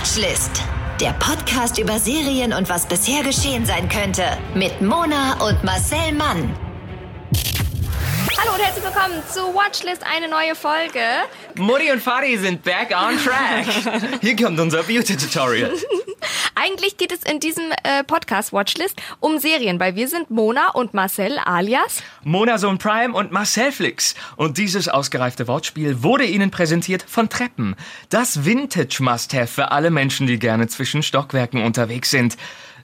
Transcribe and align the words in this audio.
Watchlist. 0.00 0.62
Der 0.98 1.12
Podcast 1.12 1.78
über 1.78 1.98
Serien 1.98 2.54
und 2.54 2.70
was 2.70 2.86
bisher 2.86 3.22
geschehen 3.22 3.66
sein 3.66 3.86
könnte. 3.86 4.24
Mit 4.54 4.80
Mona 4.80 5.34
und 5.46 5.62
Marcel 5.62 6.12
Mann. 6.12 6.56
Hallo 8.38 8.54
und 8.54 8.62
herzlich 8.62 8.82
willkommen 8.82 9.22
zu 9.30 9.40
Watchlist, 9.54 10.02
eine 10.02 10.28
neue 10.28 10.54
Folge. 10.54 11.00
Mutti 11.56 11.92
und 11.92 12.00
Fadi 12.02 12.38
sind 12.38 12.62
back 12.62 12.96
on 12.96 13.18
track. 13.22 13.66
Hier 14.22 14.36
kommt 14.36 14.58
unser 14.58 14.82
Beauty-Tutorial. 14.84 15.72
Eigentlich 16.62 16.98
geht 16.98 17.10
es 17.10 17.22
in 17.22 17.40
diesem 17.40 17.64
äh, 17.84 18.04
Podcast 18.04 18.52
Watchlist 18.52 19.00
um 19.20 19.38
Serien, 19.38 19.80
weil 19.80 19.96
wir 19.96 20.08
sind 20.08 20.30
Mona 20.30 20.68
und 20.72 20.92
Marcel 20.92 21.38
alias 21.38 22.02
Mona 22.22 22.58
Sohn 22.58 22.76
Prime 22.76 23.14
und 23.14 23.32
Marcel 23.32 23.72
Flix. 23.72 24.14
Und 24.36 24.58
dieses 24.58 24.86
ausgereifte 24.86 25.48
Wortspiel 25.48 26.02
wurde 26.02 26.24
Ihnen 26.24 26.50
präsentiert 26.50 27.02
von 27.02 27.30
Treppen. 27.30 27.76
Das 28.10 28.44
Vintage-Must-Have 28.44 29.46
für 29.46 29.72
alle 29.72 29.90
Menschen, 29.90 30.26
die 30.26 30.38
gerne 30.38 30.68
zwischen 30.68 31.02
Stockwerken 31.02 31.62
unterwegs 31.62 32.10
sind. 32.10 32.36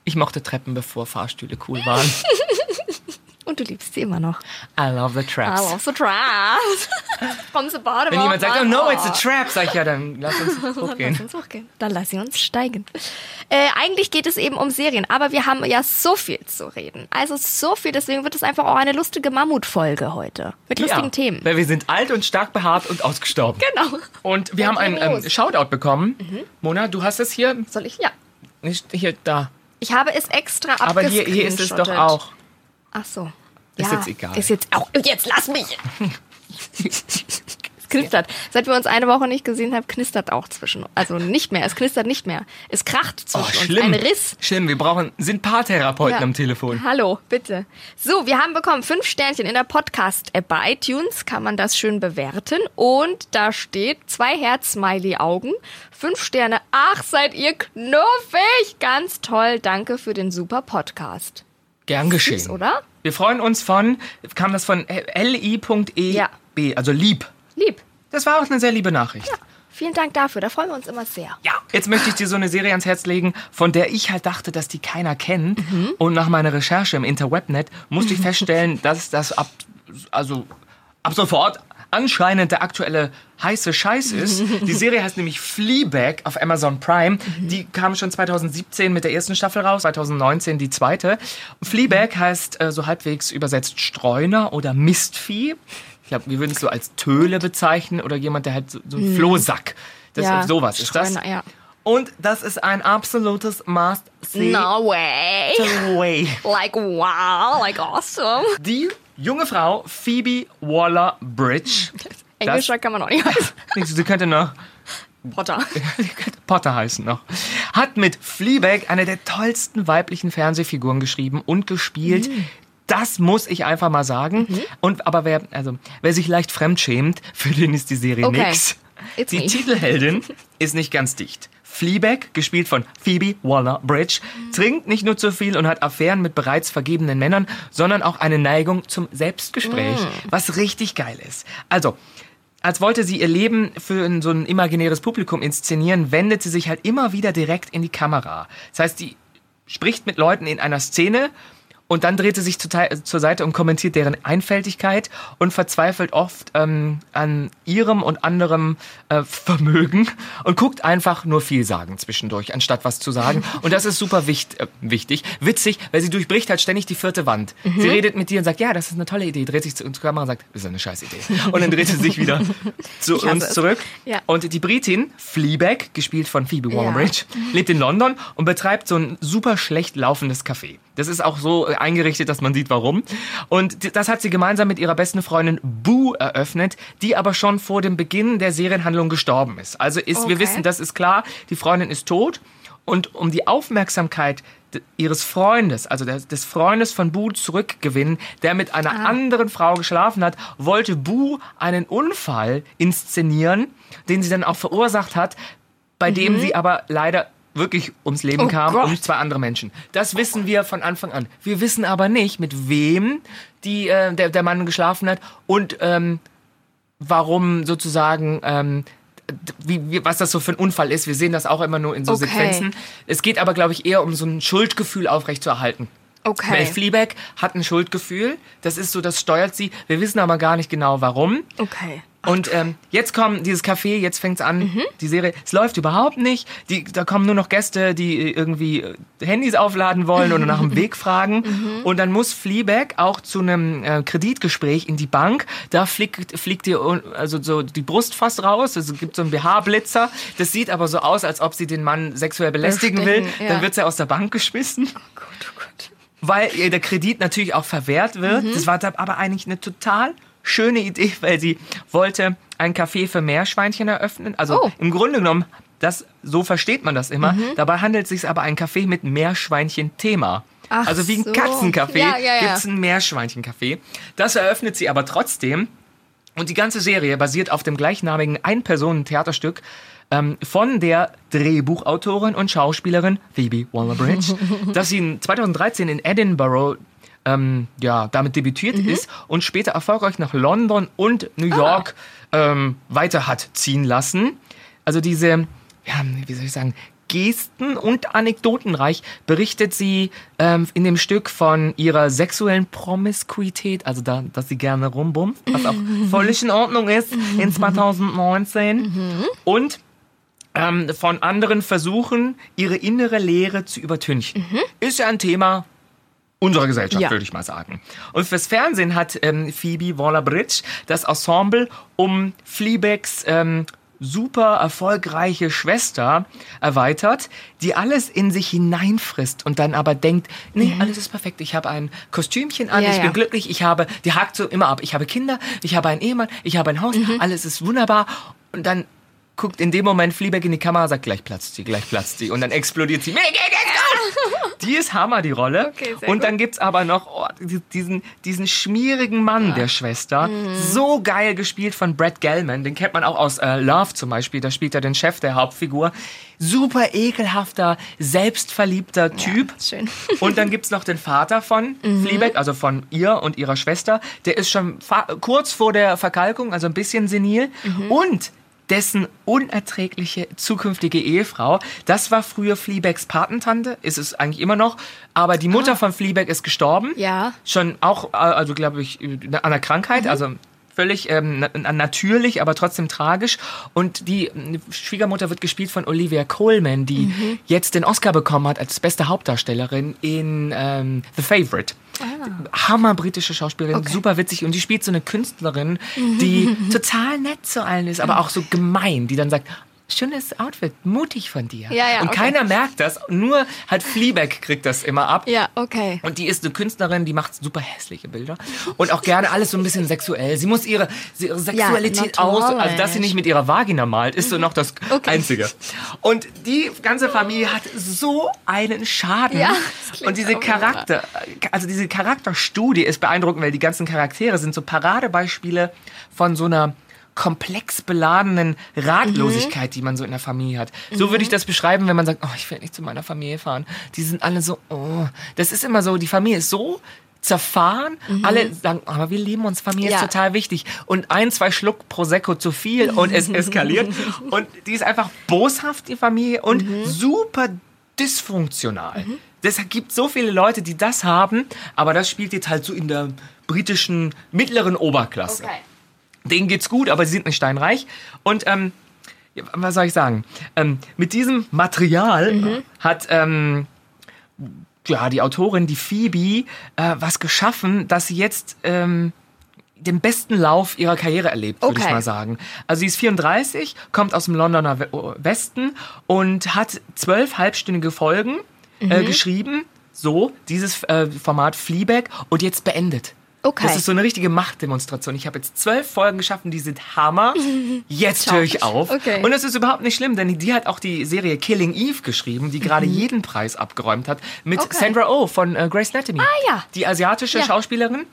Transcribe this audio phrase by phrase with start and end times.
[0.05, 2.11] Ich mochte Treppen, bevor Fahrstühle cool waren.
[3.57, 4.41] und du liebst sie immer noch.
[4.79, 5.61] I love the traps.
[5.61, 6.89] I love the traps.
[7.53, 10.21] From the bottom Wenn jemand sagt, oh no, it's a trap, sag ich, ja, dann
[10.21, 11.19] lass uns Lass hochgehen.
[11.21, 11.69] uns hochgehen.
[11.79, 12.85] Dann lass sie uns steigen.
[13.49, 17.07] Äh, eigentlich geht es eben um Serien, aber wir haben ja so viel zu reden.
[17.11, 20.53] Also so viel, deswegen wird es einfach auch eine lustige Mammutfolge heute.
[20.69, 21.41] Mit lustigen Ja, Themen.
[21.45, 23.61] Weil wir sind alt und stark behaart und ausgestorben.
[23.75, 23.99] Genau.
[24.23, 26.17] Und wir haben einen ähm, Shoutout bekommen.
[26.19, 26.41] Mhm.
[26.61, 27.99] Mona, du hast es hier, Soll ich?
[27.99, 28.11] Ja.
[28.63, 29.51] nicht hier, da.
[29.79, 31.99] Ich habe es extra Aber hier, hier ist es doch abgescreenshottet.
[31.99, 32.33] auch.
[32.93, 33.31] Ach so.
[33.77, 34.39] Ist ja, jetzt egal.
[34.39, 34.89] Ist jetzt auch.
[35.05, 35.79] Jetzt lass mich!
[37.79, 38.27] es knistert.
[38.51, 40.85] Seit wir uns eine Woche nicht gesehen haben, knistert auch zwischen.
[40.95, 41.65] Also nicht mehr.
[41.65, 42.45] Es knistert nicht mehr.
[42.69, 43.65] Es kracht Oh, zwischen uns.
[43.67, 43.85] schlimm.
[43.85, 44.37] Ein Riss.
[44.41, 46.23] Schlimm, wir brauchen, sind Paartherapeuten Ja.
[46.25, 46.83] am Telefon.
[46.85, 47.67] Hallo, bitte.
[47.97, 51.27] So, wir haben bekommen fünf Sternchen in der Podcast-App bei iTunes.
[51.27, 52.59] Kann man das schön bewerten.
[52.75, 55.53] Und da steht zwei Herz-Smiley-Augen.
[55.91, 56.61] Fünf Sterne.
[56.73, 58.79] Ach, seid ihr knuffig.
[58.81, 59.59] Ganz toll.
[59.61, 61.45] Danke für den super Podcast.
[61.87, 62.41] Gern geschehen.
[62.41, 62.83] Süß, oder?
[63.07, 63.99] Wir freuen uns von,
[64.35, 66.29] kam das von li.e Ja.
[66.57, 67.25] B, also lieb.
[67.55, 67.81] Lieb.
[68.11, 69.29] Das war auch eine sehr liebe Nachricht.
[69.29, 69.35] Ja,
[69.71, 70.41] vielen Dank dafür.
[70.41, 71.39] Da freuen wir uns immer sehr.
[71.45, 74.27] Ja, jetzt möchte ich dir so eine Serie ans Herz legen, von der ich halt
[74.27, 75.59] dachte, dass die keiner kennt.
[75.71, 75.91] Mhm.
[75.99, 79.51] Und nach meiner Recherche im Interwebnet musste ich feststellen, dass das ab,
[80.11, 80.45] also
[81.05, 81.61] ab sofort
[81.97, 83.11] anscheinend der aktuelle
[83.43, 84.43] heiße Scheiß ist.
[84.63, 87.19] Die Serie heißt nämlich Fleabag auf Amazon Prime.
[87.39, 91.19] Die kam schon 2017 mit der ersten Staffel raus, 2019 die zweite.
[91.63, 95.57] Fleabag heißt äh, so halbwegs übersetzt Streuner oder Mistvieh.
[96.03, 98.99] Ich glaube, wir würden es so als Töle bezeichnen oder jemand, der halt so, so
[98.99, 99.75] ein Flohsack.
[100.15, 101.11] Das, Ja, sowas ist das.
[101.11, 101.43] Streuner, ja.
[101.83, 104.51] Und das ist ein absolutes Must-See.
[104.51, 105.53] No way.
[105.97, 106.29] way.
[106.45, 108.45] Like wow, like awesome.
[108.59, 111.93] Die junge Frau Phoebe Waller-Bridge.
[112.39, 113.55] Englischer kann man auch nicht heißen.
[113.85, 114.53] Sie könnte noch
[115.31, 115.59] Potter.
[115.97, 117.21] sie könnte Potter heißen noch.
[117.73, 122.29] Hat mit Fleabag eine der tollsten weiblichen Fernsehfiguren geschrieben und gespielt.
[122.29, 122.45] Mhm.
[122.87, 124.47] Das muss ich einfach mal sagen.
[124.81, 128.47] Und aber wer, also wer sich leicht fremdschämt, für den ist die Serie Okay.
[128.47, 128.77] nix.
[129.17, 129.47] It's die me.
[129.47, 130.23] Titelheldin
[130.61, 131.51] ist nicht ganz dicht.
[131.77, 134.21] Fleabag, gespielt von Phoebe Waller-Bridge,
[134.53, 138.39] trinkt nicht nur zu viel und hat Affären mit bereits vergebenen Männern, sondern auch eine
[138.39, 139.99] Neigung zum Selbstgespräch,
[140.31, 141.47] was richtig geil ist.
[141.69, 141.97] Also,
[142.63, 146.81] als wollte sie ihr Leben für so ein imaginäres Publikum inszenieren, wendet sie sich halt
[146.85, 148.49] immer wieder direkt in die Kamera.
[148.71, 149.17] Das heißt, die
[149.67, 151.31] spricht mit Leuten in einer Szene
[151.89, 155.09] und dann dreht sie sich zur, Seite und kommentiert deren Einfältigkeit
[155.39, 158.77] und verzweifelt oft ähm, an ihrem und anderem
[159.09, 160.09] äh, Vermögen
[160.45, 163.45] und guckt einfach nur viel sagen zwischendurch, anstatt was zu sagen.
[163.63, 165.23] Und das ist super wicht, äh, wichtig.
[165.41, 167.55] Witzig, weil sie durchbricht halt ständig die vierte Wand.
[167.79, 169.85] Sie redet mit dir und sagt, ja, das ist eine tolle Idee, dreht sich zu
[169.85, 171.21] uns Kamera und sagt, das ist eine scheiß Idee.
[171.53, 172.41] Und dann dreht sie sich wieder
[173.01, 173.79] zu uns zurück.
[174.05, 174.21] Ja.
[174.27, 179.19] Und die Britin, Fleabag, gespielt von Phoebe Waller-Bridge, lebt in London und betreibt so ein
[179.21, 180.79] super schlecht laufendes Café.
[180.97, 183.05] Das ist auch so äh, eingerichtet, dass man sieht, warum.
[183.49, 187.81] Und das hat sie gemeinsam mit ihrer besten Freundin Boo eröffnet, die aber schon vor
[187.83, 189.81] dem Beginn der Serienhandlung gestorben ist.
[189.81, 190.39] Also ist, wir Okay.
[190.41, 192.41] wissen, das ist klar, die Freundin ist tot.
[192.85, 194.43] Und um die Aufmerksamkeit
[194.97, 200.23] ihres Freundes, also des, des Freundes von Boo zurückgewinnen, der mit einer anderen Frau geschlafen
[200.23, 203.69] hat, wollte Boo einen Unfall inszenieren,
[204.09, 205.37] den sie dann auch verursacht hat,
[205.99, 208.85] bei dem sie aber leider wirklich ums Leben Oh kam Gott.
[208.87, 209.71] und zwei andere Menschen.
[209.93, 211.27] Das wissen wir von Anfang an.
[211.43, 213.21] Wir wissen aber nicht, mit wem
[213.65, 216.21] die, äh, der, der Mann geschlafen hat und ähm,
[216.99, 218.85] warum sozusagen, ähm,
[219.65, 221.07] wie, wie, was das so für ein Unfall ist.
[221.07, 222.27] Wir sehen das auch immer nur in so Okay.
[222.27, 222.75] Sequenzen.
[223.07, 225.89] Es geht aber, glaube ich, eher um so ein Schuldgefühl aufrechtzuerhalten.
[226.25, 226.67] Weil Okay.
[226.67, 228.37] Fleabag hat ein Schuldgefühl.
[228.63, 229.71] Das ist so, das steuert sie.
[229.87, 231.43] Wir wissen aber gar nicht genau, warum.
[231.59, 232.03] Okay.
[232.27, 234.83] Und ähm, jetzt kommt dieses Café, jetzt fängt's an, Mhm.
[235.01, 235.33] die Serie.
[235.45, 236.49] Es läuft überhaupt nicht.
[236.69, 238.95] Die, da kommen nur noch Gäste, die äh, irgendwie äh,
[239.25, 241.37] Handys aufladen wollen oder nach dem Weg fragen.
[241.47, 241.83] Mhm.
[241.85, 245.47] Und dann muss Fleabag auch zu einem äh, Kreditgespräch in die Bank.
[245.71, 246.81] Da fliegt, fliegt ihr
[247.15, 248.77] also so die Brust fast raus.
[248.77, 250.11] Es gibt so einen BH-Blitzer.
[250.39, 253.25] Das sieht aber so aus, als ob sie den Mann sexuell belästigen will.
[253.41, 253.49] Ja.
[253.49, 255.91] Dann wird sie aus der Bank geschmissen Oh Gott, oh Gott.
[256.21, 258.45] weil ihr der Kredit natürlich auch verwehrt wird.
[258.45, 258.53] Mhm.
[258.55, 260.15] Das war aber eigentlich eine total
[260.47, 261.59] schöne Idee, weil sie
[261.93, 264.35] wollte ein Café für Meerschweinchen eröffnen.
[264.39, 264.71] Also Oh.
[264.79, 265.45] im Grunde genommen
[265.79, 267.37] Das, so versteht man das immer.
[267.57, 270.43] Dabei handelt es sich aber ein Café mit Meerschweinchen-Thema.
[270.71, 271.33] Ach also wie ein so.
[271.33, 272.41] Katzencafé Ja, ja, ja.
[272.41, 273.79] gibt's ein Meerschweinchen-Café.
[274.17, 275.69] Das eröffnet sie aber trotzdem.
[276.35, 279.63] Und die ganze Serie basiert auf dem gleichnamigen Ein-Personen-Theaterstück
[280.11, 284.35] ähm, von der Drehbuchautorin und Schauspielerin Phoebe Waller-Bridge,
[284.73, 286.79] das sie in 2013 in Edinburgh
[287.27, 291.95] ähm, ja, damit debütiert ist und später erfolgreich nach London und New York
[292.33, 294.39] ähm, weiter hat ziehen lassen.
[294.85, 295.29] Also diese,
[295.85, 295.95] ja,
[296.27, 296.75] wie soll ich sagen,
[297.09, 304.25] Gesten und anekdotenreich berichtet sie ähm, in dem Stück von ihrer sexuellen Promiskuität, also da,
[304.33, 305.75] dass sie gerne rumbummt, was auch
[306.11, 308.93] völlig in Ordnung ist in 2019.
[309.45, 309.79] Und
[310.55, 314.45] ähm, von anderen Versuchen, ihre innere Leere zu übertünchen.
[314.81, 315.65] Ist ja ein Thema
[316.39, 317.11] unserer Gesellschaft, Ja.
[317.11, 317.81] würde ich mal sagen.
[318.13, 323.65] Und fürs Fernsehen hat ähm, Phoebe Waller-Bridge das Ensemble um Fleabags ähm,
[323.99, 326.27] super erfolgreiche Schwester
[326.61, 327.31] erweitert,
[327.63, 331.41] die alles in sich hineinfrisst und dann aber denkt, nee, alles ist perfekt.
[331.41, 333.13] Ich habe ein Kostümchen an, Ja, ich bin ja.
[333.13, 334.81] glücklich, ich habe, die hakt so immer ab.
[334.83, 337.17] Ich habe Kinder, ich habe einen Ehemann, ich habe ein Haus, Mhm.
[337.21, 338.07] alles ist wunderbar.
[338.53, 338.85] Und dann
[339.37, 342.31] guckt in dem Moment Fleabag in die Kamera, sagt, gleich platzt sie, gleich platzt sie.
[342.31, 343.13] Und dann explodiert sie.
[343.13, 343.41] Mir geht
[344.11, 344.46] es gut.
[344.63, 345.73] Die ist Hammer, die Rolle.
[345.75, 346.25] Okay, und gut.
[346.25, 347.27] dann gibt's aber noch oh,
[347.73, 350.29] diesen, diesen schmierigen Mann der Schwester.
[350.29, 350.55] Mhm.
[350.57, 352.65] So geil gespielt von Brad Gelman.
[352.65, 354.41] Den kennt man auch aus äh, Love zum Beispiel.
[354.41, 355.93] Da spielt er den Chef der Hauptfigur.
[356.39, 359.55] Super ekelhafter, selbstverliebter Typ.
[359.61, 359.89] schön.
[360.21, 364.01] Und dann gibt's noch den Vater von Fleabag, also von ihr und ihrer Schwester.
[364.27, 364.79] Der ist schon
[365.21, 367.51] kurz vor der Verkalkung, also ein bisschen senil.
[367.89, 368.33] Und
[368.71, 374.77] dessen unerträgliche zukünftige Ehefrau, das war früher Fleabags Patentante, ist es eigentlich immer noch,
[375.15, 376.93] aber die Mutter von Fleabag ist gestorben.
[376.97, 377.33] Ja.
[377.45, 380.35] Schon auch, äh, also glaube ich, an einer Krankheit, also
[380.77, 383.39] völlig ähm, na- na- natürlich, aber trotzdem tragisch.
[383.75, 384.33] Und die äh,
[384.71, 387.13] Schwiegermutter wird gespielt von Olivia Colman, die
[387.47, 391.75] jetzt den Oscar bekommen hat als beste Hauptdarstellerin in ähm, The Favorite.
[392.53, 393.91] Hammer britische Schauspielerin, Okay.
[393.93, 398.19] super witzig und die spielt so eine Künstlerin, die total nett zu allen ist, aber
[398.21, 399.49] auch so gemein, die dann sagt,
[399.89, 401.69] schönes Outfit, mutig von dir.
[401.71, 402.17] Ja, ja, und okay.
[402.17, 405.29] keiner merkt das, nur halt Fleabag kriegt das immer ab.
[405.29, 406.01] Ja, okay.
[406.03, 408.37] Und die ist eine Künstlerin, die macht super hässliche Bilder
[408.77, 410.37] und auch gerne alles so ein bisschen sexuell.
[410.37, 410.89] Sie muss ihre,
[411.19, 414.75] ihre Sexualität aus, also dass sie nicht mit ihrer Vagina malt, ist so noch das
[414.91, 415.11] Okay.
[415.11, 415.51] Einzige.
[416.01, 419.39] Und die ganze Familie hat so einen Schaden.
[419.39, 419.55] Ja,
[420.05, 421.03] und diese Charakter,
[421.51, 425.73] also diese Charakterstudie ist beeindruckend, weil die ganzen Charaktere sind so Paradebeispiele
[426.15, 426.75] von so einer
[427.17, 430.71] komplex beladenen Ratlosigkeit, die man so in der Familie hat.
[430.93, 433.39] So würde ich das beschreiben, wenn man sagt, oh, ich will nicht zu meiner Familie
[433.39, 433.67] fahren.
[433.97, 435.07] Die sind alle so, oh.
[435.35, 436.81] Das ist immer so, die Familie ist so
[437.23, 437.97] zerfahren.
[438.23, 439.97] Alle sagen, aber wir lieben uns, Familie Ja.
[439.97, 440.65] ist total wichtig.
[440.85, 443.93] Und ein, zwei Schluck Prosecco zu viel und es eskaliert.
[444.31, 447.49] Und die ist einfach boshaft, die Familie, und super
[447.99, 449.05] dysfunktional.
[449.43, 452.89] Deshalb gibt so viele Leute, die das haben, aber das spielt jetzt halt so in
[452.89, 453.09] der
[453.47, 455.45] britischen mittleren Oberklasse.
[455.45, 455.53] Okay.
[456.29, 457.87] Denen geht's gut, aber sie sind nicht steinreich.
[458.23, 458.73] Und ähm,
[459.55, 460.25] was soll ich sagen?
[460.57, 462.63] Ähm, mit diesem Material Mhm.
[462.81, 463.67] hat ähm,
[464.87, 466.47] ja die Autorin, die Phoebe,
[466.77, 469.13] äh, was geschaffen, dass sie jetzt ähm,
[469.79, 471.93] den besten Lauf ihrer Karriere erlebt, würde ich Okay.
[471.93, 472.39] mal sagen.
[472.67, 475.75] Also sie ist 34, kommt aus dem Londoner We- Westen
[476.07, 478.37] und hat zwölf halbstündige Folgen
[478.81, 479.07] äh, Mhm.
[479.07, 479.65] geschrieben.
[479.93, 483.15] So, dieses äh, Format Fleabag und jetzt beendet.
[483.47, 483.67] Okay.
[483.67, 485.15] Das ist so eine richtige Machtdemonstration.
[485.15, 487.35] Ich habe jetzt zwölf Folgen geschaffen, die sind Hammer.
[487.89, 488.91] Jetzt höre ich auf.
[488.91, 489.23] Okay.
[489.23, 492.51] Und es ist überhaupt nicht schlimm, denn die hat auch die Serie Killing Eve geschrieben,
[492.51, 494.65] die gerade jeden Preis abgeräumt hat, mit Mhm.
[494.65, 494.77] Okay.
[494.81, 496.21] Sandra Oh von äh, Grace Anatomy.
[496.21, 496.65] Ah, ja.
[496.75, 497.45] Die asiatische Ja.
[497.45, 498.05] Schauspielerin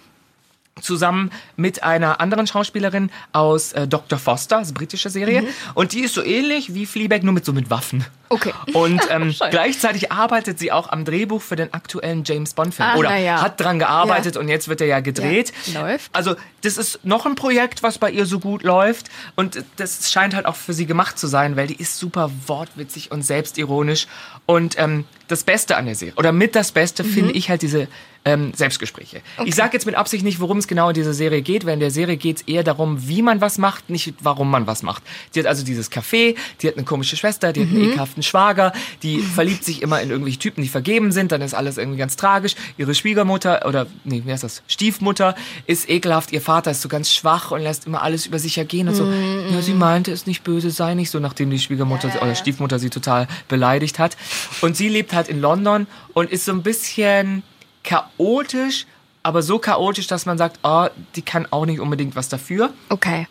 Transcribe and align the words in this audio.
zusammen 0.81 1.31
mit 1.55 1.83
einer 1.83 2.19
anderen 2.19 2.47
Schauspielerin 2.47 3.11
aus 3.31 3.73
äh, 3.73 3.87
Dr. 3.87 4.17
Foster, 4.17 4.57
das 4.57 4.67
ist 4.67 4.71
eine 4.71 4.79
britische 4.79 5.09
Serie. 5.09 5.43
Und 5.75 5.93
die 5.93 6.01
ist 6.01 6.13
so 6.15 6.23
ähnlich 6.23 6.73
wie 6.73 6.85
Fleabag, 6.85 7.23
nur 7.23 7.33
mit 7.33 7.45
so 7.45 7.53
mit 7.53 7.69
Waffen. 7.69 7.99
Mhm. 7.99 8.05
Okay. 8.29 8.53
Und 8.73 8.99
ähm, 9.11 9.35
gleichzeitig 9.51 10.11
arbeitet 10.11 10.57
sie 10.57 10.71
auch 10.71 10.89
am 10.89 11.05
Drehbuch 11.05 11.41
für 11.41 11.55
den 11.55 11.71
aktuellen 11.73 12.23
James 12.25 12.55
Bond-Film. 12.55 12.89
Ah, 12.89 12.95
Oder 12.97 13.15
ja. 13.17 13.41
hat 13.41 13.59
dran 13.59 13.77
gearbeitet 13.77 14.35
Ja. 14.35 14.41
und 14.41 14.47
jetzt 14.47 14.67
wird 14.67 14.81
er 14.81 14.87
ja 14.87 15.01
gedreht. 15.01 15.53
Ja, 15.67 15.81
läuft. 15.81 16.09
Also 16.15 16.35
das 16.61 16.77
ist 16.77 17.05
noch 17.05 17.27
ein 17.27 17.35
Projekt, 17.35 17.83
was 17.83 17.99
bei 17.99 18.09
ihr 18.09 18.25
so 18.25 18.39
gut 18.39 18.63
läuft. 18.63 19.11
Und 19.35 19.63
das 19.75 20.11
scheint 20.11 20.33
halt 20.33 20.47
auch 20.47 20.55
für 20.55 20.73
sie 20.73 20.87
gemacht 20.87 21.19
zu 21.19 21.27
sein, 21.27 21.55
weil 21.55 21.67
die 21.67 21.75
ist 21.75 21.97
super 21.99 22.31
wortwitzig 22.47 23.11
und 23.11 23.21
selbstironisch. 23.21 24.07
Und 24.47 24.79
ähm, 24.79 25.05
das 25.27 25.43
Beste 25.43 25.77
an 25.77 25.85
der 25.85 25.95
Serie, 25.95 26.15
oder 26.17 26.31
mit 26.31 26.55
das 26.55 26.71
Beste, 26.71 27.03
finde 27.03 27.33
ich 27.33 27.49
halt 27.49 27.61
diese 27.61 27.87
ähm, 28.25 28.53
Selbstgespräche. 28.55 29.21
Ich 29.45 29.55
sage 29.55 29.71
jetzt 29.73 29.85
mit 29.85 29.95
Absicht 29.95 30.23
nicht, 30.23 30.39
worum 30.39 30.57
es 30.57 30.67
genau 30.67 30.89
in 30.89 30.93
dieser 30.93 31.13
Serie 31.13 31.41
geht, 31.41 31.65
weil 31.65 31.73
in 31.73 31.79
der 31.79 31.91
Serie 31.91 32.17
geht 32.17 32.37
es 32.37 32.41
eher 32.43 32.63
darum, 32.63 33.07
wie 33.07 33.21
man 33.21 33.41
was 33.41 33.57
macht, 33.57 33.89
nicht 33.89 34.13
warum 34.21 34.49
man 34.49 34.65
was 34.65 34.83
macht. 34.83 35.03
Die 35.35 35.39
hat 35.39 35.45
also 35.45 35.65
dieses 35.65 35.91
Café, 35.91 36.35
die 36.61 36.67
hat 36.67 36.75
eine 36.75 36.85
komische 36.85 37.17
Schwester, 37.17 37.51
die 37.51 37.61
hat 37.61 37.69
einen 37.69 37.83
ekelhaften 37.83 38.23
Schwager, 38.23 38.71
die 39.01 39.19
verliebt 39.19 39.65
sich 39.65 39.81
immer 39.81 40.01
in 40.01 40.09
irgendwelche 40.09 40.39
Typen, 40.39 40.61
die 40.61 40.69
vergeben 40.69 41.11
sind, 41.11 41.31
dann 41.31 41.41
ist 41.41 41.53
alles 41.53 41.77
irgendwie 41.77 41.97
ganz 41.97 42.15
tragisch. 42.15 42.55
Ihre 42.77 42.95
Schwiegermutter, 42.95 43.65
oder 43.67 43.87
nee, 44.05 44.21
wie 44.25 44.31
heißt 44.31 44.43
das, 44.43 44.63
Stiefmutter 44.67 45.35
ist 45.67 45.89
ekelhaft, 45.89 46.31
ihr 46.31 46.41
Vater 46.41 46.71
ist 46.71 46.81
so 46.81 46.89
ganz 46.89 47.13
schwach 47.13 47.51
und 47.51 47.61
lässt 47.61 47.87
immer 47.87 48.01
alles 48.01 48.25
über 48.25 48.39
sich 48.39 48.57
ergehen 48.57 48.87
und 48.87 48.95
so. 48.95 49.05
Ja, 49.05 49.61
sie 49.61 49.73
meinte 49.73 50.11
es 50.11 50.25
nicht 50.25 50.43
böse, 50.43 50.71
sei 50.71 50.93
nicht 50.93 51.09
so, 51.09 51.19
nachdem 51.19 51.49
die 51.49 51.59
Schwiegermutter 51.59 52.09
oder 52.21 52.35
Stiefmutter 52.35 52.79
sie 52.79 52.89
total 52.89 53.27
beleidigt 53.47 53.99
hat. 53.99 54.15
Und 54.61 54.77
sie 54.77 54.87
lebt 54.87 55.13
halt 55.13 55.27
in 55.27 55.41
London 55.41 55.87
und 56.13 56.31
ist 56.31 56.45
so 56.45 56.51
ein 56.51 56.63
bisschen 56.63 57.43
chaotisch, 57.83 58.85
aber 59.23 59.41
so 59.41 59.59
chaotisch, 59.59 60.07
dass 60.07 60.25
man 60.25 60.37
sagt, 60.37 60.59
oh, 60.63 60.87
die 61.15 61.21
kann 61.21 61.47
auch 61.51 61.65
nicht 61.65 61.79
unbedingt 61.79 62.15
was 62.15 62.29
dafür. 62.29 62.73
Okay. 62.89 63.27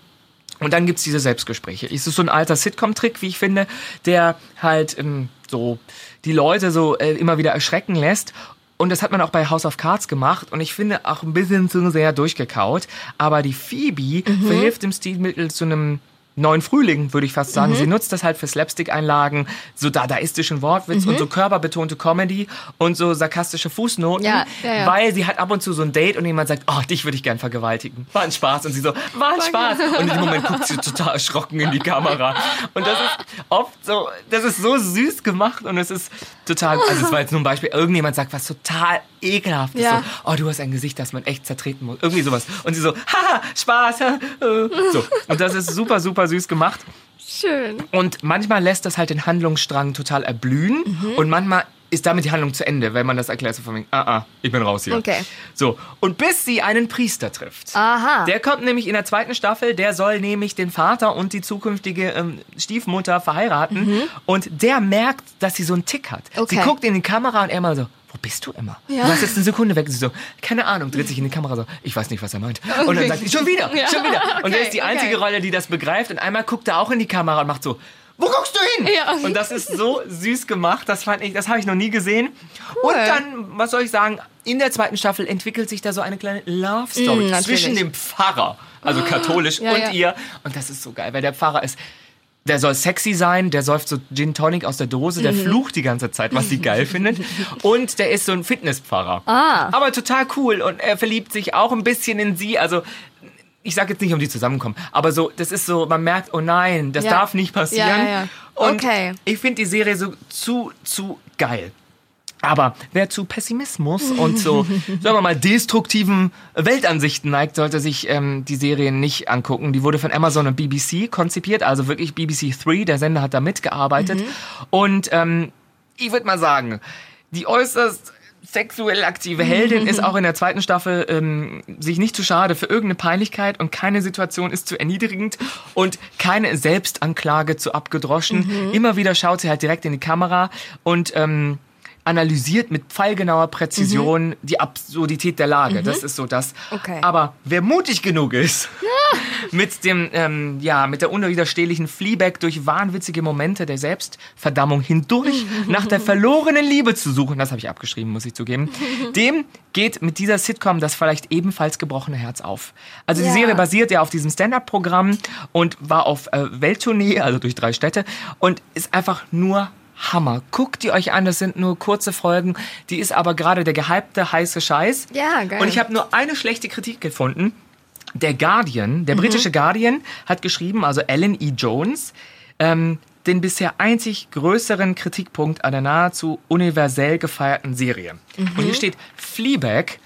Und 0.61 0.73
dann 0.73 0.87
gibt's 0.87 1.03
diese 1.03 1.19
Selbstgespräche. 1.19 1.87
Es 1.87 2.07
ist 2.07 2.15
so 2.15 2.23
ein 2.23 2.29
alter 2.29 2.55
Sitcom-Trick, 2.55 3.21
wie 3.21 3.27
ich 3.29 3.39
finde, 3.39 3.67
der 4.07 4.37
halt 4.61 4.97
ähm, 4.97 5.29
so 5.51 5.79
die 6.25 6.33
Leute 6.33 6.71
so 6.71 6.97
äh, 6.97 7.13
immer 7.13 7.37
wieder 7.37 7.51
erschrecken 7.51 7.97
lässt. 7.97 8.33
Und 8.77 8.89
das 8.89 9.03
hat 9.03 9.13
man 9.13 9.21
auch 9.21 9.31
bei 9.31 9.49
House 9.49 9.65
of 9.65 9.77
Cards 9.77 10.09
gemacht 10.09 10.51
und 10.51 10.61
ich 10.61 10.75
finde 10.75 11.05
auch 11.05 11.23
ein 11.23 11.33
bisschen 11.33 11.71
zu 11.71 11.91
sehr 11.91 12.13
durchgekaut. 12.13 12.89
Aber 13.19 13.43
die 13.43 13.53
Phoebe 13.53 14.25
verhilft 14.25 14.83
im 14.83 14.93
Stilmittel 14.93 15.51
zu 15.51 15.65
einem 15.65 16.01
neuen 16.37 16.63
Frühling, 16.63 17.13
würde 17.13 17.27
ich 17.27 17.33
fast 17.33 17.53
sagen. 17.53 17.75
Sie 17.75 17.87
nutzt 17.87 18.13
das 18.13 18.23
halt 18.25 18.37
für 18.39 18.47
Slapstick-Einlagen, 18.47 19.47
so 19.75 19.91
dadaistischen 19.91 20.63
Wortwitz 20.63 21.05
und 21.07 21.19
so 21.19 21.27
körperbetonte 21.27 21.97
Comedy 21.97 22.47
und 22.79 22.97
so 22.97 23.13
sarkastische 23.15 23.71
Fußnoten, 23.71 24.25
Ja, 24.25 24.45
ja, 24.63 24.75
ja. 24.75 24.87
weil 24.87 25.13
sie 25.15 25.27
hat 25.27 25.39
ab 25.39 25.51
und 25.51 25.63
zu 25.63 25.73
so 25.73 25.83
ein 25.83 25.93
Date 25.93 26.17
und 26.17 26.25
jemand 26.25 26.49
sagt, 26.49 26.63
oh, 26.67 26.81
dich 26.89 27.05
würde 27.05 27.17
ich 27.17 27.23
gern 27.23 27.39
vergewaltigen. 27.39 28.07
War 28.13 28.23
ein 28.23 28.33
Spaß. 28.33 28.67
Und 28.67 28.73
sie 28.73 28.81
so, 28.81 28.93
war 29.15 29.35
ein 29.35 29.43
Spaß. 29.43 29.79
Und 29.99 30.09
in 30.09 30.09
dem 30.09 30.21
Moment 30.21 30.45
guckt 30.47 30.67
sie 30.67 30.77
total 30.77 31.15
erschrocken 31.15 31.61
in 31.61 31.71
die 31.71 31.79
Kamera. 31.79 32.35
Und 32.75 32.87
das 32.87 32.99
ist 32.99 33.27
oft 33.49 33.85
so, 33.85 34.09
das 34.31 34.45
ist 34.45 34.59
so 34.63 34.79
süß 34.79 35.23
gemacht 35.23 35.65
und 35.65 35.77
es 35.79 35.91
ist 35.91 36.11
total, 36.47 36.79
also 36.89 37.07
es 37.07 37.13
war 37.13 37.21
jetzt 37.21 37.31
nur 37.33 37.41
ein 37.41 37.45
Beispiel, 37.45 37.69
irgendjemand 37.71 38.17
sagt 38.17 38.33
was 38.33 38.47
total 38.47 39.01
ekelhaftes, 39.21 39.81
Ja. 39.81 40.03
so, 40.25 40.31
oh, 40.33 40.35
du 40.37 40.49
hast 40.49 40.61
ein 40.61 40.71
Gesicht, 40.73 40.99
das 40.99 41.13
man 41.13 41.25
echt 41.25 41.47
zertreten 41.47 41.87
muss. 41.87 41.99
Irgendwie 42.03 42.23
sowas. 42.23 42.45
Und 42.65 42.75
sie 42.75 42.81
so, 42.81 42.93
haha, 42.95 43.41
Spaß. 43.55 44.01
ha, 44.01 44.19
äh. 44.41 44.69
So. 44.93 45.05
Und 45.29 45.41
das 45.41 45.55
ist 45.55 45.71
super, 45.73 46.01
super 46.23 46.29
süß 46.29 46.49
gemacht. 46.49 46.81
Schön. 47.19 47.83
Und 47.93 48.23
manchmal 48.23 48.63
lässt 48.63 48.85
das 48.87 48.99
halt 48.99 49.11
den 49.11 49.27
Handlungsstrang 49.27 49.95
total 49.95 50.23
erblühen 50.25 50.83
Mhm. 50.87 51.15
und 51.17 51.29
manchmal 51.31 51.65
ist 51.91 52.07
damit 52.07 52.25
die 52.25 52.31
Handlung 52.31 52.55
zu 52.55 52.67
Ende, 52.67 52.95
wenn 52.95 53.05
man 53.05 53.19
das 53.19 53.29
erklärt, 53.29 53.55
so 53.55 53.63
von 53.63 53.75
wegen, 53.75 53.87
ah, 53.91 54.01
ah, 54.01 54.27
ich 54.41 54.51
bin 54.51 54.63
raus 54.63 54.85
hier. 54.85 54.97
Okay. 54.97 55.25
So, 55.53 55.79
und 56.01 56.17
bis 56.17 56.43
sie 56.45 56.63
einen 56.63 56.89
Priester 56.89 57.31
trifft. 57.31 57.77
Aha. 57.77 58.25
Der 58.25 58.41
kommt 58.41 58.65
nämlich 58.65 58.87
in 58.87 58.95
der 58.95 59.05
zweiten 59.05 59.35
Staffel, 59.35 59.75
der 59.75 59.93
soll 59.93 60.19
nämlich 60.21 60.55
den 60.55 60.71
Vater 60.71 61.15
und 61.15 61.35
die 61.35 61.43
zukünftige 61.43 62.11
ähm, 62.13 62.39
Stiefmutter 62.57 63.21
verheiraten 63.21 64.05
und 64.25 64.49
der 64.63 64.81
merkt, 64.81 65.25
dass 65.41 65.55
sie 65.55 65.65
so 65.65 65.75
einen 65.75 65.85
Tick 65.85 66.11
hat. 66.11 66.23
Mhm. 66.35 66.43
Okay. 66.43 66.57
Sie 66.57 66.63
guckt 66.63 66.83
in 66.85 66.95
die 66.95 67.03
Kamera 67.03 67.43
und 67.43 67.51
er 67.51 67.61
mal 67.61 67.77
so, 67.77 67.87
wo 68.13 68.19
bist 68.21 68.45
du 68.47 68.53
immer? 68.53 68.79
Ja. 68.89 69.03
Du 69.05 69.09
warst 69.09 69.23
jetzt 69.23 69.37
eine 69.37 69.45
Sekunde 69.45 69.75
weg. 69.75 69.87
Sie 69.89 69.97
so, 69.97 70.11
keine 70.41 70.67
Ahnung, 70.67 70.91
dreht 70.91 71.09
sich 71.09 71.17
in 71.19 71.25
die 71.25 71.31
Kamera 71.31 71.57
so, 71.57 71.65
ich 71.83 71.97
weiß 71.97 72.11
nicht, 72.11 72.23
was 72.23 72.35
er 72.35 72.41
meint. 72.41 72.61
Und 72.87 72.97
dann 72.97 73.09
sagt 73.09 73.21
sie, 73.21 73.31
schon 73.31 73.47
wieder, 73.47 73.69
schon 73.71 74.05
wieder. 74.05 74.23
Und 74.45 74.53
er 74.53 74.59
Okay, 74.59 74.63
ist 74.65 74.73
die 74.75 74.83
okay. 74.83 74.91
einzige 74.91 75.17
Rolle, 75.19 75.41
die 75.41 75.51
das 75.51 75.67
begreift. 75.69 76.11
Und 76.11 76.19
einmal 76.19 76.45
guckt 76.45 76.69
er 76.69 76.79
auch 76.79 76.91
in 76.91 76.99
die 76.99 77.07
Kamera 77.07 77.41
und 77.41 77.47
macht 77.47 77.63
so, 77.63 77.81
wo 78.19 78.27
guckst 78.27 78.55
du 78.55 78.85
hin? 78.85 78.95
Ja. 78.95 79.13
Und 79.25 79.35
das 79.35 79.51
ist 79.51 79.69
so 79.69 80.01
süß 80.07 80.47
gemacht. 80.47 80.89
Das 80.89 81.05
fand 81.05 81.23
ich, 81.23 81.33
das 81.33 81.49
habe 81.49 81.59
ich 81.59 81.67
noch 81.67 81.75
nie 81.75 81.91
gesehen. 81.91 82.29
Und 82.83 82.95
dann, 82.95 83.47
was 83.59 83.71
soll 83.71 83.83
ich 83.83 83.91
sagen? 83.91 84.19
In 84.45 84.59
der 84.59 84.71
zweiten 84.71 84.97
Staffel 84.97 85.27
entwickelt 85.27 85.69
sich 85.69 85.81
da 85.81 85.93
so 85.93 86.01
eine 86.03 86.19
kleine 86.19 86.43
Love 86.47 86.89
Story 86.93 87.31
Mm, 87.31 87.43
zwischen 87.43 87.75
dem 87.77 87.95
Pfarrer, 87.95 88.59
also 88.83 89.03
katholisch, 89.03 89.61
Ja, 89.61 89.73
und 89.73 89.81
ja. 89.81 89.91
ihr. 89.91 90.15
Und 90.45 90.55
das 90.55 90.69
ist 90.69 90.83
so 90.83 90.93
geil, 90.93 91.13
weil 91.15 91.23
der 91.23 91.33
Pfarrer 91.33 91.63
ist. 91.63 91.79
Der 92.47 92.59
soll 92.59 92.75
sexy 92.75 93.15
sein, 93.15 93.51
der 93.51 93.63
säuft 93.63 93.87
so 93.89 93.99
Gin 94.13 94.35
Tonic 94.35 94.65
aus 94.65 94.77
der 94.77 94.89
Dose, 94.89 95.21
Mhm. 95.21 95.25
der 95.25 95.33
flucht 95.35 95.77
die 95.77 95.83
ganze 95.83 96.11
Zeit, 96.11 96.35
was 96.35 96.49
sie 96.49 96.59
geil 96.59 96.87
findet. 96.87 97.19
Und 97.63 97.99
der 98.01 98.11
ist 98.11 98.27
so 98.27 98.33
ein 98.33 98.43
Fitnesspfarrer. 98.43 99.23
Ah. 99.27 99.69
Aber 99.71 99.93
total 99.93 100.27
cool 100.37 100.61
und 100.61 100.81
er 100.81 100.97
verliebt 100.97 101.33
sich 101.33 101.55
auch 101.55 101.71
ein 101.71 101.85
bisschen 101.85 102.19
in 102.19 102.37
sie. 102.37 102.59
Also 102.59 102.83
ich 103.63 103.77
sage 103.77 103.93
jetzt 103.93 104.01
nicht, 104.03 104.13
um 104.13 104.19
die 104.19 104.29
zusammenkommen, 104.29 104.75
aber 104.91 105.13
so, 105.13 105.31
das 105.37 105.53
ist 105.53 105.67
so, 105.67 105.87
man 105.87 106.03
merkt, 106.03 106.35
oh 106.35 106.41
nein, 106.41 106.91
das 106.93 107.05
Ja. 107.05 107.11
darf 107.13 107.33
nicht 107.35 107.53
passieren. 107.55 107.89
Ja, 107.89 107.97
ja, 107.99 108.11
ja. 108.11 108.29
Und 108.57 108.83
Okay. 108.85 109.13
ich 109.25 109.39
finde 109.39 109.63
die 109.63 109.65
Serie 109.67 109.97
so 109.97 110.15
zu, 110.29 110.73
zu 110.83 111.21
geil. 111.39 111.71
Aber 112.43 112.75
wer 112.93 113.09
zu 113.09 113.25
Pessimismus 113.25 114.11
und 114.11 114.39
so, 114.39 114.65
sagen 115.01 115.17
wir 115.17 115.23
mal, 115.23 115.37
destruktiven 115.37 116.33
Weltansichten 116.55 117.31
neigt, 117.31 117.57
sollte 117.57 117.79
sich 117.81 118.09
ähm, 118.11 118.45
die 118.45 118.57
Serie 118.57 118.91
nicht 118.93 119.31
angucken. 119.31 119.73
Die 119.73 119.83
wurde 119.83 119.99
von 119.99 120.13
Amazon 120.13 120.49
und 120.49 120.57
BBC 120.57 121.11
konzipiert, 121.11 121.63
also 121.63 121.87
wirklich 121.87 122.15
BBC 122.15 122.53
3, 122.63 122.85
der 122.85 122.99
Sender 122.99 123.23
hat 123.23 123.33
da 123.33 123.41
mitgearbeitet. 123.41 124.25
Und 124.71 125.09
ähm, 125.13 125.53
ich 125.97 126.11
würde 126.11 126.27
mal 126.27 126.39
sagen, 126.39 126.81
die 127.31 127.47
äußerst 127.47 128.13
sexuell 128.45 129.05
aktive 129.05 129.45
Heldin 129.45 129.87
ist 129.87 130.03
auch 130.05 130.17
in 130.17 130.25
der 130.25 130.35
zweiten 130.35 130.63
Staffel 130.63 131.07
ähm, 131.09 131.63
sich 131.79 131.99
nicht 131.99 132.17
zu 132.17 132.25
schade 132.25 132.57
für 132.57 132.67
irgendeine 132.67 132.97
Peinlichkeit 132.97 133.61
und 133.61 133.71
keine 133.71 134.03
Situation 134.03 134.51
ist 134.51 134.67
zu 134.67 134.79
erniedrigend 134.79 135.39
und 135.75 136.01
keine 136.19 136.57
Selbstanklage 136.57 137.57
zu 137.57 137.73
abgedroschen. 137.73 138.73
Immer 138.73 138.97
wieder 138.97 139.15
schaut 139.15 139.41
sie 139.41 139.49
halt 139.49 139.63
direkt 139.63 139.85
in 139.85 139.93
die 139.93 140.01
Kamera 140.01 140.51
und 140.83 141.13
ähm, 141.15 141.59
analysiert 142.05 142.71
mit 142.71 142.85
pfeilgenauer 142.89 143.47
Präzision 143.49 144.35
die 144.43 144.59
Absurdität 144.59 145.39
der 145.39 145.47
Lage. 145.47 145.83
Das 145.83 146.03
ist 146.03 146.17
so 146.17 146.27
das. 146.27 146.53
Okay. 146.71 146.99
Aber 147.01 147.35
wer 147.45 147.63
mutig 147.63 148.03
genug 148.03 148.33
ist, 148.33 148.69
mit 149.53 149.85
dem, 149.85 150.11
ähm, 150.13 150.59
ja, 150.61 150.87
mit 150.87 151.01
der 151.03 151.13
unwiderstehlichen 151.13 151.87
Fleabag 151.87 152.41
durch 152.41 152.67
wahnwitzige 152.67 153.23
Momente 153.23 153.67
der 153.67 153.79
Selbstverdammung 153.79 154.81
hindurch 154.81 155.47
nach 155.69 155.87
der 155.87 156.01
verlorenen 156.01 156.65
Liebe 156.65 156.95
zu 156.95 157.13
suchen, 157.13 157.39
das 157.39 157.51
habe 157.51 157.59
ich 157.61 157.69
abgeschrieben, 157.69 158.11
muss 158.13 158.27
ich 158.27 158.35
zugeben, 158.35 158.69
dem 159.17 159.45
geht 159.73 160.03
mit 160.03 160.19
dieser 160.19 160.39
Sitcom 160.39 160.81
das 160.81 160.95
vielleicht 160.95 161.31
ebenfalls 161.33 161.79
gebrochene 161.79 162.17
Herz 162.17 162.41
auf. 162.41 162.75
Also 163.07 163.23
die 163.23 163.29
Ja. 163.29 163.35
Serie 163.35 163.55
basiert 163.55 163.91
ja 163.91 164.01
auf 164.01 164.11
diesem 164.11 164.31
Stand-up-Programm 164.31 165.19
und 165.53 165.77
war 165.81 166.07
auf 166.07 166.27
äh, 166.33 166.47
Welttournee, 166.51 167.21
also 167.21 167.39
durch 167.39 167.55
drei 167.55 167.73
Städte 167.73 168.05
und 168.39 168.61
ist 168.75 168.93
einfach 168.93 169.23
nur 169.31 169.71
Hammer. 170.11 170.43
Guckt 170.51 170.83
die 170.83 170.91
euch 170.91 171.13
an, 171.13 171.25
das 171.25 171.39
sind 171.39 171.57
nur 171.57 171.79
kurze 171.79 172.13
Folgen. 172.13 172.55
Die 172.91 172.99
ist 172.99 173.13
aber 173.13 173.35
gerade 173.35 173.65
der 173.65 173.73
gehypte 173.73 174.33
heiße 174.33 174.61
Scheiß. 174.61 175.07
Ja, 175.13 175.45
geil. 175.45 175.63
Und 175.63 175.69
ich 175.69 175.79
habe 175.79 175.93
nur 175.93 176.13
eine 176.13 176.35
schlechte 176.37 176.69
Kritik 176.69 177.01
gefunden. 177.01 177.53
Der 178.15 178.35
Guardian, 178.35 179.01
Mhm. 179.01 179.07
der 179.07 179.15
britische 179.15 179.51
Guardian, 179.51 180.03
hat 180.27 180.43
geschrieben, 180.43 180.85
also 180.85 181.01
Ellen 181.03 181.35
E. 181.41 181.53
Jones, 181.57 182.13
ähm, 182.59 182.99
den 183.27 183.41
bisher 183.41 183.75
einzig 183.79 184.29
größeren 184.33 184.95
Kritikpunkt 184.97 185.65
an 185.65 185.73
der 185.73 185.81
nahezu 185.81 186.41
universell 186.49 187.19
gefeierten 187.19 187.75
Serie. 187.75 188.15
Mhm. 188.37 188.51
Und 188.57 188.65
hier 188.65 188.75
steht, 188.75 188.97
Fleabag 189.17 189.99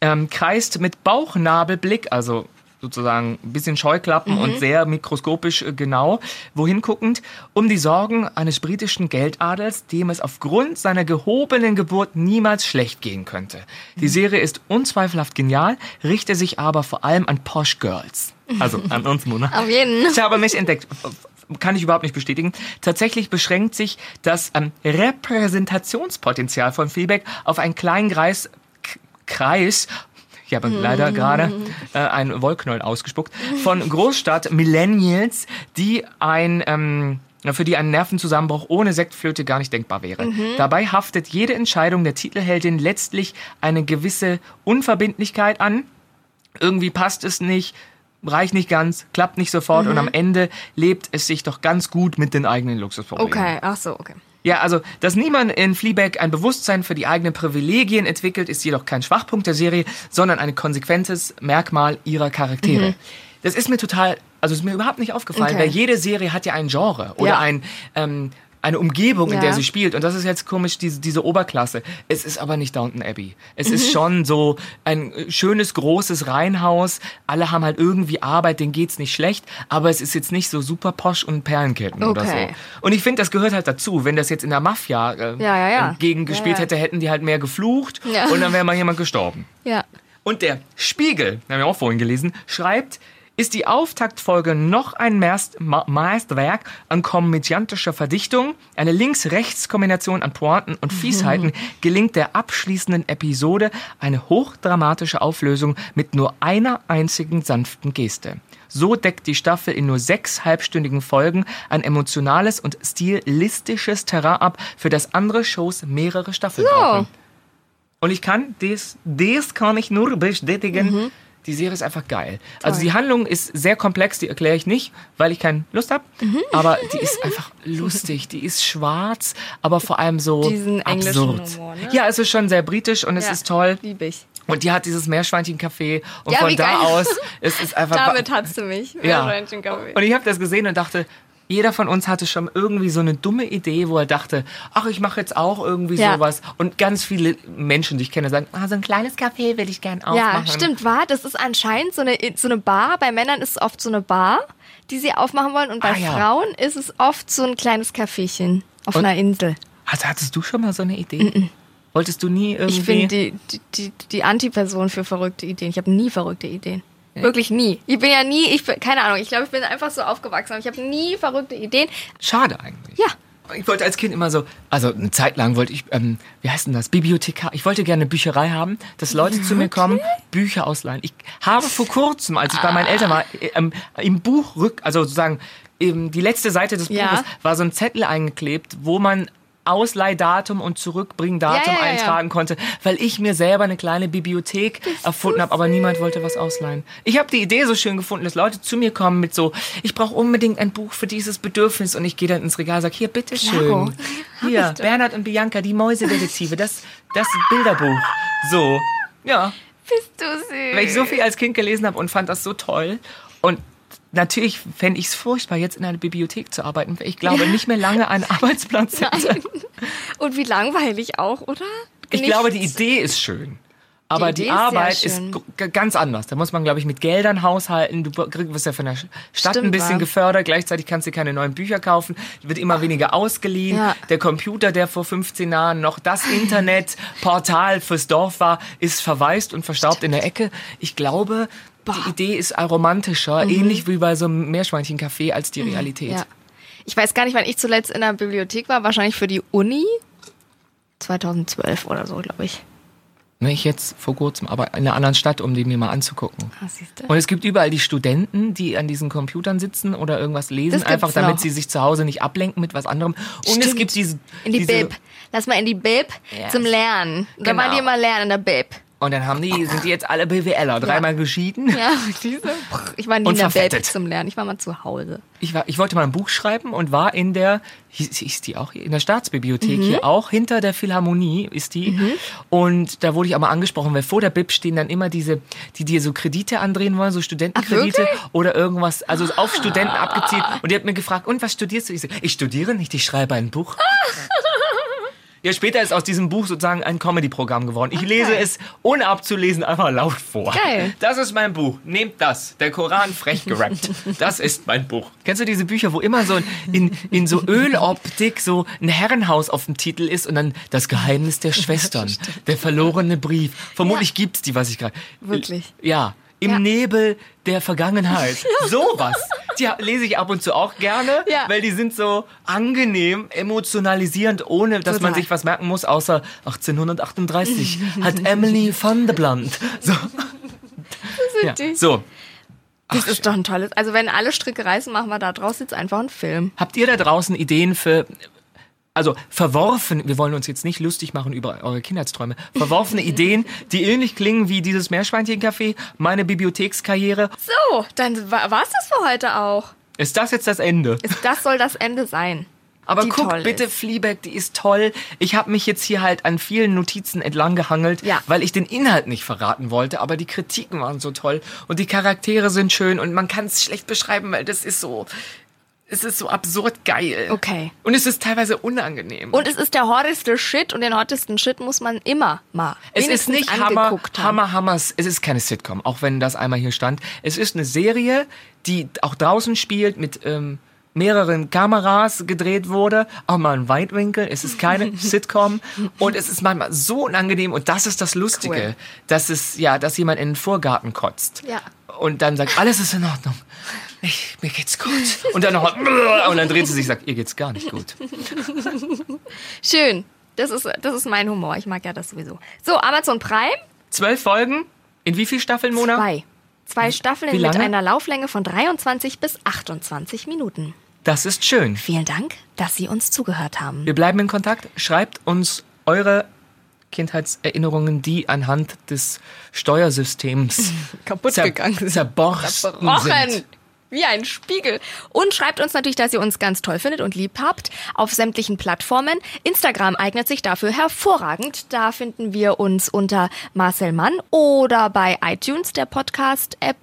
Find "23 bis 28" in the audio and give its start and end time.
408.44-410.26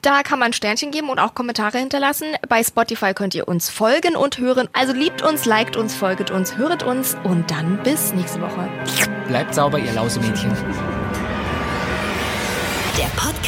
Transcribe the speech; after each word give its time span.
Da 0.00 0.22
kann 0.22 0.38
man 0.38 0.52
Sternchen 0.52 0.92
geben 0.92 1.10
und 1.10 1.18
auch 1.18 1.34
Kommentare 1.34 1.78
hinterlassen. 1.78 2.28
Bei 2.48 2.62
Spotify 2.62 3.12
könnt 3.12 3.34
ihr 3.34 3.48
uns 3.48 3.68
folgen 3.68 4.16
und 4.16 4.38
hören. 4.38 4.68
Also 4.72 4.92
liebt 4.94 5.20
uns, 5.20 5.44
liked 5.44 5.76
uns, 5.76 5.94
folget 5.94 6.30
uns, 6.30 6.56
höret 6.56 6.84
uns 6.84 7.16
und 7.24 7.50
dann 7.50 7.82
bis 7.82 8.12
nächste 8.14 8.40
Woche. 8.40 8.68
Bleibt 9.28 9.54
sauber, 9.54 9.78
ihr 9.78 9.92
Lausemädchen. 9.92 10.52
Der 12.96 13.08